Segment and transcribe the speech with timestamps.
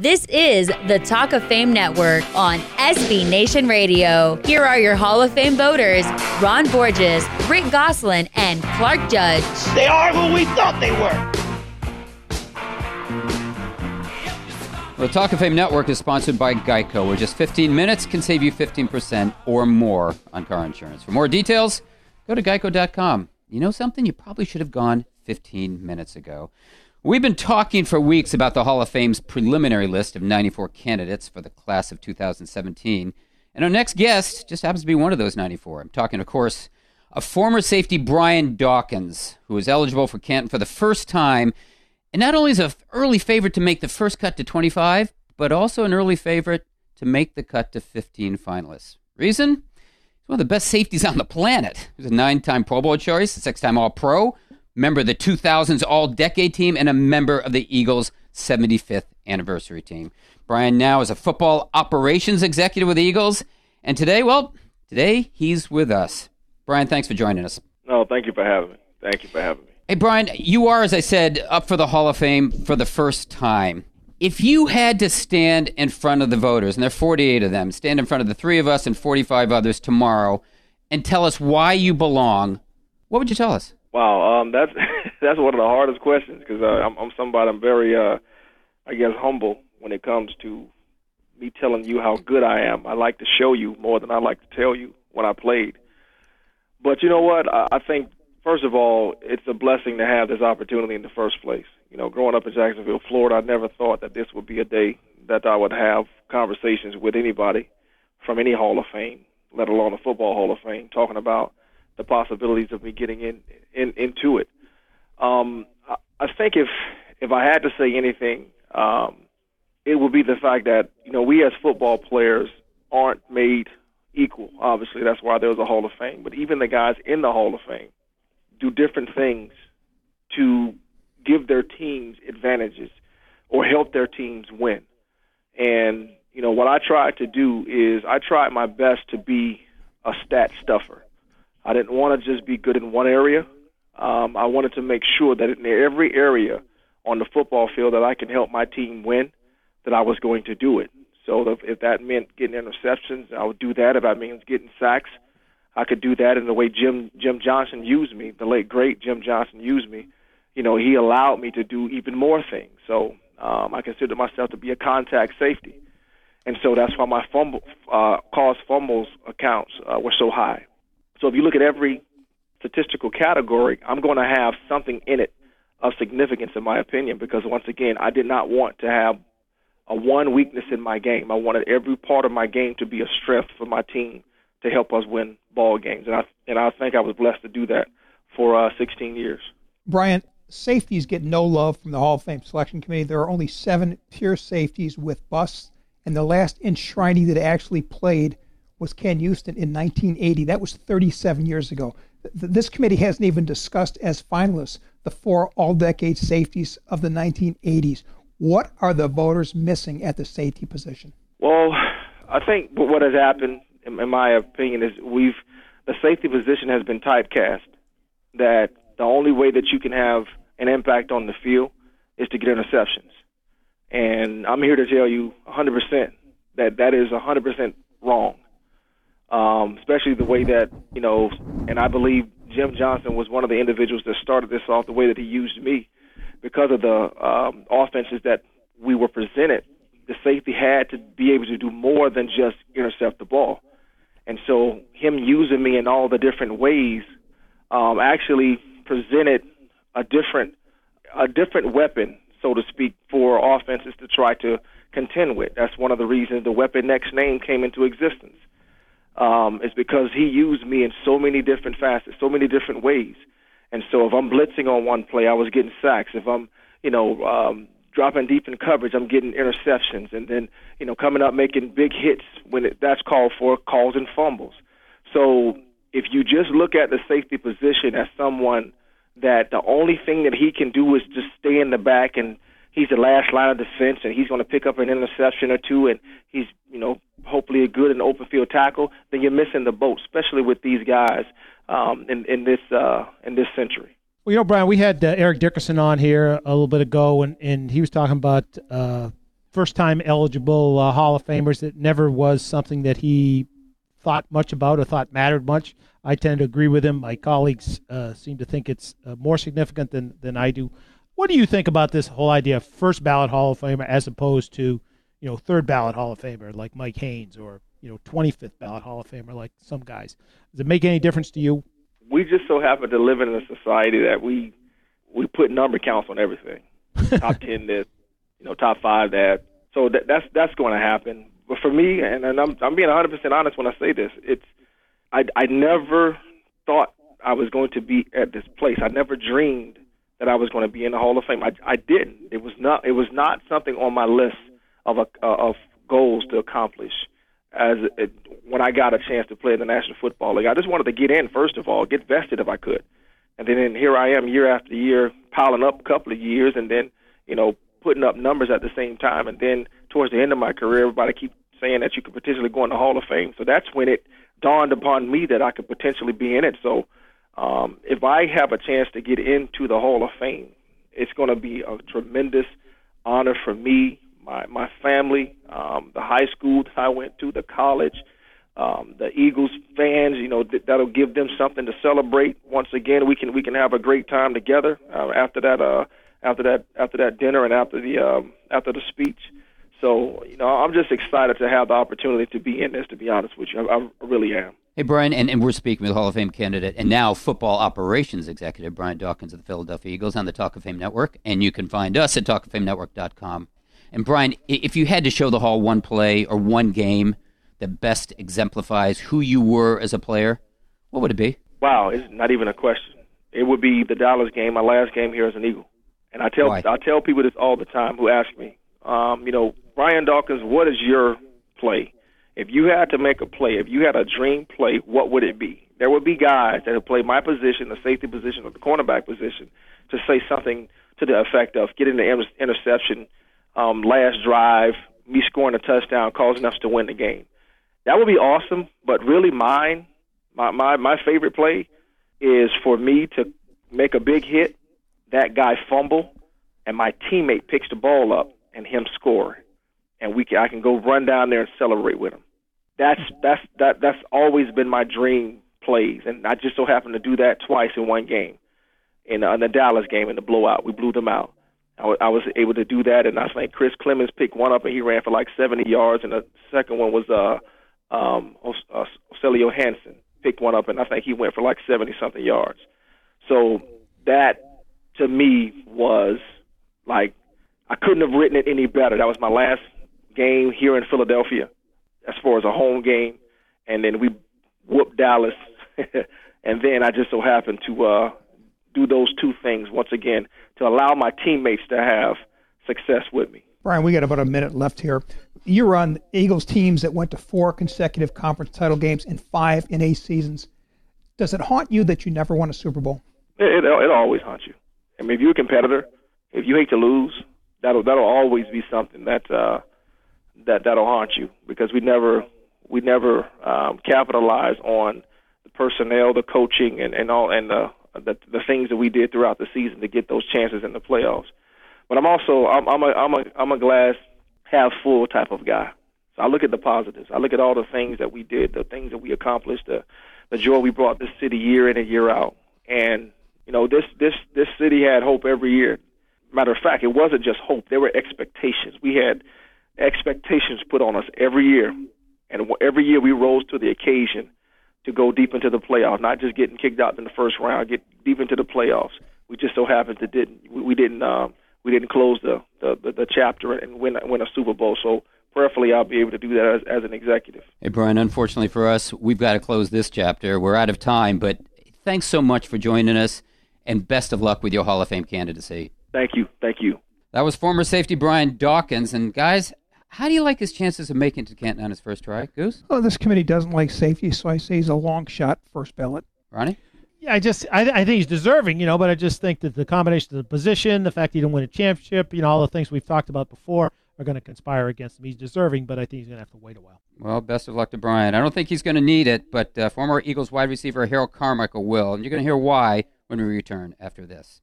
[0.00, 4.40] This is the Talk of Fame Network on SB Nation Radio.
[4.44, 6.06] Here are your Hall of Fame voters
[6.40, 9.42] Ron Borges, Rick Gosselin, and Clark Judge.
[9.74, 11.32] They are who we thought they were.
[15.04, 18.40] The Talk of Fame Network is sponsored by Geico, where just 15 minutes can save
[18.40, 21.02] you 15% or more on car insurance.
[21.02, 21.82] For more details,
[22.28, 23.30] go to geico.com.
[23.48, 24.06] You know something?
[24.06, 26.52] You probably should have gone 15 minutes ago.
[27.04, 31.28] We've been talking for weeks about the Hall of Fame's preliminary list of 94 candidates
[31.28, 33.14] for the class of 2017.
[33.54, 35.80] And our next guest just happens to be one of those 94.
[35.80, 36.68] I'm talking, of course,
[37.12, 41.54] of former safety Brian Dawkins, who is eligible for Canton for the first time,
[42.12, 45.52] and not only is an early favorite to make the first cut to 25, but
[45.52, 48.96] also an early favorite to make the cut to 15 finalists.
[49.16, 49.62] Reason?
[49.76, 51.90] He's one of the best safeties on the planet.
[51.96, 54.36] He's a nine time Pro Bowl choice, six time All Pro,
[54.78, 59.82] member of the 2000s All Decade team, and a member of the Eagles' 75th anniversary
[59.82, 60.12] team.
[60.46, 63.44] Brian now is a football operations executive with the Eagles,
[63.82, 64.54] and today, well,
[64.88, 66.30] today he's with us.
[66.64, 67.60] Brian, thanks for joining us.
[67.86, 68.76] No, thank you for having me.
[69.00, 69.70] Thank you for having me.
[69.88, 72.86] Hey, Brian, you are, as I said, up for the Hall of Fame for the
[72.86, 73.84] first time.
[74.20, 77.50] If you had to stand in front of the voters, and there are 48 of
[77.50, 80.42] them, stand in front of the three of us and 45 others tomorrow
[80.90, 82.60] and tell us why you belong,
[83.08, 83.74] what would you tell us?
[83.92, 84.72] Wow, um, that's
[85.20, 88.18] that's one of the hardest questions because uh, I'm, I'm somebody I'm very, uh,
[88.86, 90.66] I guess, humble when it comes to
[91.40, 92.86] me telling you how good I am.
[92.86, 95.76] I like to show you more than I like to tell you when I played.
[96.82, 97.52] But you know what?
[97.52, 98.10] I, I think
[98.42, 101.66] first of all, it's a blessing to have this opportunity in the first place.
[101.90, 104.64] You know, growing up in Jacksonville, Florida, I never thought that this would be a
[104.64, 107.68] day that I would have conversations with anybody
[108.24, 109.20] from any Hall of Fame,
[109.56, 111.52] let alone a football Hall of Fame, talking about
[111.98, 113.40] the possibilities of me getting in,
[113.74, 114.48] in into it.
[115.18, 116.68] Um, I, I think if
[117.20, 119.16] if I had to say anything, um,
[119.84, 122.48] it would be the fact that you know we as football players
[122.90, 123.68] aren't made
[124.14, 124.50] equal.
[124.60, 126.22] Obviously, that's why there's a Hall of Fame.
[126.22, 127.88] But even the guys in the Hall of Fame
[128.58, 129.52] do different things
[130.36, 130.74] to
[131.24, 132.90] give their teams advantages
[133.48, 134.82] or help their teams win.
[135.58, 139.62] And you know what I tried to do is I tried my best to be
[140.04, 141.04] a stat stuffer.
[141.68, 143.40] I didn't want to just be good in one area.
[143.98, 146.62] Um, I wanted to make sure that in every area
[147.04, 149.30] on the football field that I can help my team win,
[149.84, 150.90] that I was going to do it.
[151.26, 153.96] So if that meant getting interceptions, I would do that.
[153.96, 155.10] If that means getting sacks,
[155.76, 156.38] I could do that.
[156.38, 160.08] In the way Jim Jim Johnson used me, the late great Jim Johnson used me,
[160.54, 162.72] you know, he allowed me to do even more things.
[162.86, 165.74] So um, I consider myself to be a contact safety,
[166.46, 167.62] and so that's why my fumble
[167.92, 170.64] uh, caused fumbles accounts uh, were so high.
[171.20, 172.02] So if you look at every
[172.58, 175.32] statistical category, I'm going to have something in it
[175.80, 179.16] of significance, in my opinion, because once again, I did not want to have
[179.86, 181.30] a one weakness in my game.
[181.30, 184.22] I wanted every part of my game to be a strength for my team
[184.62, 187.48] to help us win ball games, and I and I think I was blessed to
[187.48, 187.86] do that
[188.36, 189.40] for uh, 16 years.
[189.86, 193.04] Brian, safeties get no love from the Hall of Fame selection committee.
[193.04, 195.70] There are only seven pure safeties with busts,
[196.04, 198.36] and the last enshrining that actually played
[198.78, 200.44] was Ken Houston in 1980.
[200.44, 201.94] That was 37 years ago.
[202.34, 208.02] This committee hasn't even discussed as finalists the four all decade safeties of the 1980s.
[208.38, 211.12] What are the voters missing at the safety position?
[211.40, 211.72] Well,
[212.28, 215.34] I think what has happened, in my opinion, is we've
[215.86, 217.62] the safety position has been typecast.
[218.34, 220.24] That the only way that you can have
[220.58, 221.70] an impact on the field
[222.16, 223.10] is to get interceptions,
[223.90, 226.12] and I'm here to tell you 100%
[226.56, 228.34] that that is 100% wrong
[229.30, 231.30] um, especially the way that you know,
[231.68, 232.24] and I believe
[232.54, 235.24] Jim Johnson was one of the individuals that started this off the way that he
[235.24, 235.88] used me
[236.40, 238.42] because of the um, offenses that
[238.80, 239.64] we were presented.
[240.06, 243.60] The safety had to be able to do more than just intercept the ball,
[244.26, 247.02] and so him using me in all the different ways
[247.70, 249.42] um, actually presented
[249.94, 250.54] a different
[251.14, 254.58] a different weapon, so to speak, for offenses to try to
[254.92, 255.52] contend with.
[255.54, 258.36] That's one of the reasons the Weapon X name came into existence
[259.18, 263.16] um, is because he used me in so many different facets, so many different ways.
[263.72, 266.10] And so if I'm blitzing on one play, I was getting sacks.
[266.14, 266.48] If I'm,
[266.82, 270.12] you know, um, dropping deep in coverage, I'm getting interceptions.
[270.12, 270.48] And then,
[270.78, 274.54] you know, coming up making big hits when it, that's called for, calls and fumbles.
[275.12, 275.58] So
[275.92, 278.72] if you just look at the safety position as someone
[279.20, 282.36] that the only thing that he can do is just stay in the back and
[282.78, 285.58] he's the last line of defense and he's going to pick up an interception or
[285.58, 285.98] two and
[286.28, 290.00] he's you know hopefully a good and open field tackle, then you're missing the boat,
[290.00, 291.24] especially with these guys
[291.68, 293.96] um, in in this uh, in this century.
[294.24, 297.22] Well, you know, Brian, we had uh, Eric Dickerson on here a little bit ago,
[297.22, 299.10] and, and he was talking about uh,
[299.50, 301.62] first time eligible uh, Hall of Famers.
[301.62, 303.46] It never was something that he
[304.02, 305.74] thought much about or thought mattered much.
[306.04, 307.00] I tend to agree with him.
[307.00, 310.70] My colleagues uh, seem to think it's uh, more significant than, than I do.
[311.18, 314.06] What do you think about this whole idea of first ballot Hall of Famer as
[314.06, 314.80] opposed to,
[315.20, 318.84] you know, third ballot Hall of Famer like Mike Haynes or, you know, 25th ballot
[318.84, 320.14] Hall of Famer like some guys?
[320.52, 321.64] Does it make any difference to you?
[322.08, 324.54] We just so happen to live in a society that we
[325.12, 326.62] we put number counts on everything.
[327.18, 327.86] top 10 this,
[328.38, 329.40] you know, top 5 that.
[329.74, 331.32] So that, that's that's going to happen.
[331.48, 334.12] But for me, and, and I'm I'm being 100 percent honest when I say this,
[334.22, 334.46] it's
[335.12, 336.16] I I never
[336.64, 336.94] thought
[337.24, 338.78] I was going to be at this place.
[338.80, 339.80] I never dreamed
[340.18, 341.42] that I was going to be in the Hall of Fame.
[341.42, 342.16] I I didn't.
[342.30, 344.36] It was not it was not something on my list
[344.86, 345.54] of a uh, of
[345.88, 346.92] goals to accomplish.
[347.52, 348.12] As it,
[348.46, 350.84] when I got a chance to play in the National Football League, I just wanted
[350.84, 352.82] to get in first of all, get vested if I could,
[353.38, 356.70] and then here I am year after year, piling up a couple of years, and
[356.70, 356.90] then
[357.26, 360.38] you know putting up numbers at the same time, and then towards the end of
[360.38, 363.32] my career, everybody keep saying that you could potentially go in the Hall of Fame.
[363.38, 364.06] So that's when it
[364.40, 366.56] dawned upon me that I could potentially be in it.
[366.62, 366.86] So
[367.38, 370.48] um, if I have a chance to get into the Hall of Fame,
[370.92, 372.46] it's going to be a tremendous
[373.04, 377.44] honor for me, my my family, um, the high school that I went to, the
[377.44, 377.94] college,
[378.56, 380.16] um, the Eagles fans.
[380.16, 382.36] You know th- that'll give them something to celebrate.
[382.44, 385.84] Once again, we can we can have a great time together uh, after that uh,
[386.24, 389.20] after that after that dinner and after the um, after the speech.
[389.80, 392.96] So, you know, I'm just excited to have the opportunity to be in this, to
[392.96, 393.68] be honest with you.
[393.68, 394.54] I, I really am.
[394.78, 398.28] Hey, Brian, and, and we're speaking with Hall of Fame candidate and now football operations
[398.28, 401.18] executive Brian Dawkins of the Philadelphia Eagles on the Talk of Fame Network.
[401.24, 403.48] And you can find us at talkoffamenetwork.com.
[403.90, 407.16] And Brian, if you had to show the Hall one play or one game
[407.58, 410.38] that best exemplifies who you were as a player,
[410.90, 411.38] what would it be?
[411.60, 413.00] Wow, it's not even a question.
[413.32, 415.68] It would be the Dallas game, my last game here as an Eagle.
[416.12, 416.62] And I tell Why?
[416.64, 420.42] I tell people this all the time who ask me, um, you know, Brian Dawkins,
[420.44, 421.16] what is your
[421.58, 421.92] play?
[422.38, 425.24] If you had to make a play, if you had a dream play, what would
[425.24, 425.66] it be?
[425.80, 429.06] There would be guys that have played my position, the safety position, or the cornerback
[429.06, 429.50] position,
[429.90, 430.68] to say something
[431.00, 433.08] to the effect of getting the inter- interception,
[433.56, 434.74] um, last drive,
[435.04, 437.24] me scoring a touchdown, causing us to win the game.
[437.86, 438.68] That would be awesome.
[438.86, 439.88] But really, mine,
[440.36, 441.68] my my my favorite play
[442.20, 443.32] is for me to
[443.72, 444.54] make a big hit,
[445.10, 446.12] that guy fumble,
[446.66, 449.38] and my teammate picks the ball up and him score,
[450.00, 452.22] and we can, I can go run down there and celebrate with him.
[452.78, 457.00] That's that's that that's always been my dream plays, and I just so happened to
[457.00, 458.38] do that twice in one game,
[459.04, 460.64] in, uh, in the Dallas game in the blowout.
[460.64, 461.32] We blew them out.
[461.78, 464.74] I was able to do that, and I think Chris Clemons picked one up and
[464.74, 468.84] he ran for like 70 yards, and the second one was uh um uh,
[469.22, 472.58] Celio Hanson picked one up, and I think he went for like 70 something yards.
[473.28, 473.62] So
[474.06, 474.64] that
[474.96, 476.18] to me was
[476.86, 477.14] like
[477.70, 478.96] I couldn't have written it any better.
[478.96, 479.60] That was my last
[480.16, 481.48] game here in Philadelphia,
[482.08, 483.18] as far as a home game,
[483.66, 484.08] and then we
[484.66, 485.34] whooped Dallas,
[485.76, 488.10] and then I just so happened to uh,
[488.74, 490.26] do those two things once again
[490.56, 492.16] to allow my teammates to have
[492.66, 493.44] success with me.
[493.62, 495.02] Brian, we got about a minute left here.
[495.44, 499.66] You were on Eagles teams that went to four consecutive conference title games and five
[499.68, 500.48] in eight seasons.
[501.16, 503.02] Does it haunt you that you never won a Super Bowl?
[503.38, 504.54] It, it, it'll always haunt you.
[504.98, 505.86] I mean, if you're a competitor,
[506.32, 507.12] if you hate to lose,
[507.62, 509.60] that'll that'll always be something that uh,
[510.46, 512.24] that that'll haunt you because we never
[512.68, 515.02] we never um, capitalize on
[515.44, 519.12] the personnel, the coaching, and and all and the, the the things that we did
[519.12, 521.26] throughout the season to get those chances in the playoffs.
[521.88, 523.94] But I'm also I'm, I'm a I'm a I'm a glass
[524.44, 525.70] half full type of guy.
[526.16, 527.10] So I look at the positives.
[527.12, 529.84] I look at all the things that we did, the things that we accomplished, the
[530.30, 532.36] the joy we brought this city year in and year out.
[532.68, 533.12] And
[533.46, 535.78] you know, this this this city had hope every year.
[536.30, 538.74] Matter of fact, it wasn't just hope; there were expectations.
[538.82, 539.24] We had
[539.78, 541.74] expectations put on us every year,
[542.30, 544.30] and every year we rose to the occasion
[544.84, 546.00] to go deep into the playoffs.
[546.00, 548.96] Not just getting kicked out in the first round, get deep into the playoffs.
[549.28, 552.92] We just so happened to didn't we, didn't um, we didn't close the, the the
[552.92, 554.76] the chapter and win win a Super Bowl.
[554.82, 555.02] So
[555.34, 557.42] prayerfully, I'll be able to do that as, as an executive.
[557.60, 560.40] Hey, Brian, unfortunately for us, we've got to close this chapter.
[560.40, 561.38] We're out of time, but
[561.84, 563.22] thanks so much for joining us,
[563.66, 565.72] and best of luck with your Hall of Fame candidacy.
[565.92, 566.80] Thank you, thank you.
[567.12, 568.92] That was former safety Brian Dawkins.
[568.92, 569.52] And, guys,
[569.88, 572.26] how do you like his chances of making it to Canton on his first try?
[572.26, 572.62] Goose?
[572.68, 576.04] Well, this committee doesn't like safety, so I say he's a long shot first ballot.
[576.30, 576.58] Ronnie?
[577.00, 579.54] Yeah, I just I, I think he's deserving, you know, but I just think that
[579.54, 582.40] the combination of the position, the fact he didn't win a championship, you know, all
[582.40, 585.04] the things we've talked about before are going to conspire against him.
[585.04, 586.80] He's deserving, but I think he's going to have to wait a while.
[586.98, 588.14] Well, best of luck to Brian.
[588.14, 591.12] I don't think he's going to need it, but uh, former Eagles wide receiver Harold
[591.12, 591.94] Carmichael will.
[591.94, 594.40] And you're going to hear why when we return after this.